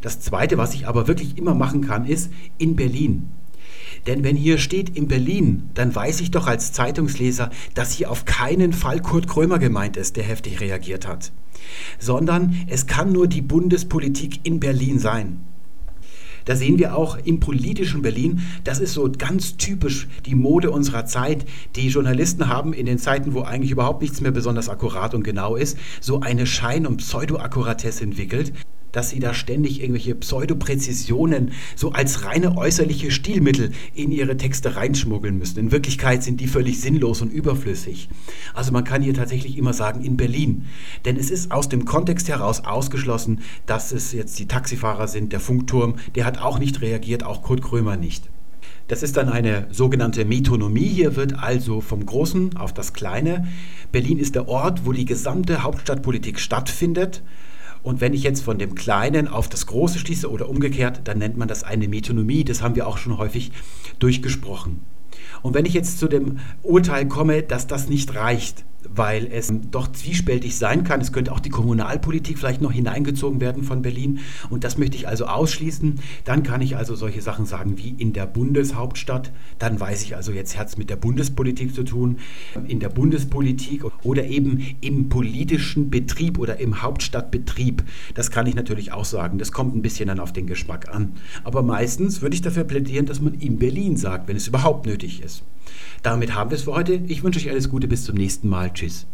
[0.00, 3.32] Das Zweite, was ich aber wirklich immer machen kann, ist in Berlin.
[4.06, 8.24] Denn wenn hier steht in Berlin, dann weiß ich doch als Zeitungsleser, dass hier auf
[8.24, 11.32] keinen Fall Kurt Krömer gemeint ist, der heftig reagiert hat.
[11.98, 15.40] Sondern es kann nur die Bundespolitik in Berlin sein.
[16.44, 21.06] Da sehen wir auch im politischen Berlin, das ist so ganz typisch die Mode unserer
[21.06, 21.44] Zeit.
[21.76, 25.56] Die Journalisten haben in den Zeiten, wo eigentlich überhaupt nichts mehr besonders akkurat und genau
[25.56, 28.52] ist, so eine Schein- und Pseudo-Akkuratesse entwickelt
[28.92, 35.38] dass sie da ständig irgendwelche Pseudopräzisionen so als reine äußerliche Stilmittel in ihre Texte reinschmuggeln
[35.38, 35.58] müssen.
[35.58, 38.08] In Wirklichkeit sind die völlig sinnlos und überflüssig.
[38.54, 40.66] Also man kann hier tatsächlich immer sagen in Berlin.
[41.04, 45.40] Denn es ist aus dem Kontext heraus ausgeschlossen, dass es jetzt die Taxifahrer sind, der
[45.40, 48.28] Funkturm, der hat auch nicht reagiert, auch Kurt Krömer nicht.
[48.88, 50.88] Das ist dann eine sogenannte Metonomie.
[50.88, 53.48] Hier wird also vom Großen auf das Kleine.
[53.90, 57.22] Berlin ist der Ort, wo die gesamte Hauptstadtpolitik stattfindet.
[57.82, 61.36] Und wenn ich jetzt von dem Kleinen auf das Große schließe oder umgekehrt, dann nennt
[61.36, 62.44] man das eine Metonomie.
[62.44, 63.50] Das haben wir auch schon häufig
[63.98, 64.80] durchgesprochen.
[65.42, 69.90] Und wenn ich jetzt zu dem Urteil komme, dass das nicht reicht, weil es doch
[69.92, 71.00] zwiespältig sein kann.
[71.00, 74.20] Es könnte auch die Kommunalpolitik vielleicht noch hineingezogen werden von Berlin.
[74.50, 76.00] Und das möchte ich also ausschließen.
[76.24, 79.32] Dann kann ich also solche Sachen sagen wie in der Bundeshauptstadt.
[79.58, 82.18] Dann weiß ich also, jetzt hat es mit der Bundespolitik zu tun.
[82.66, 87.84] In der Bundespolitik oder eben im politischen Betrieb oder im Hauptstadtbetrieb.
[88.14, 89.38] Das kann ich natürlich auch sagen.
[89.38, 91.12] Das kommt ein bisschen dann auf den Geschmack an.
[91.44, 95.22] Aber meistens würde ich dafür plädieren, dass man in Berlin sagt, wenn es überhaupt nötig
[95.22, 95.42] ist.
[96.02, 96.94] Damit haben wir es für heute.
[97.06, 97.88] Ich wünsche euch alles Gute.
[97.88, 98.72] Bis zum nächsten Mal.
[98.72, 99.06] Tschüss.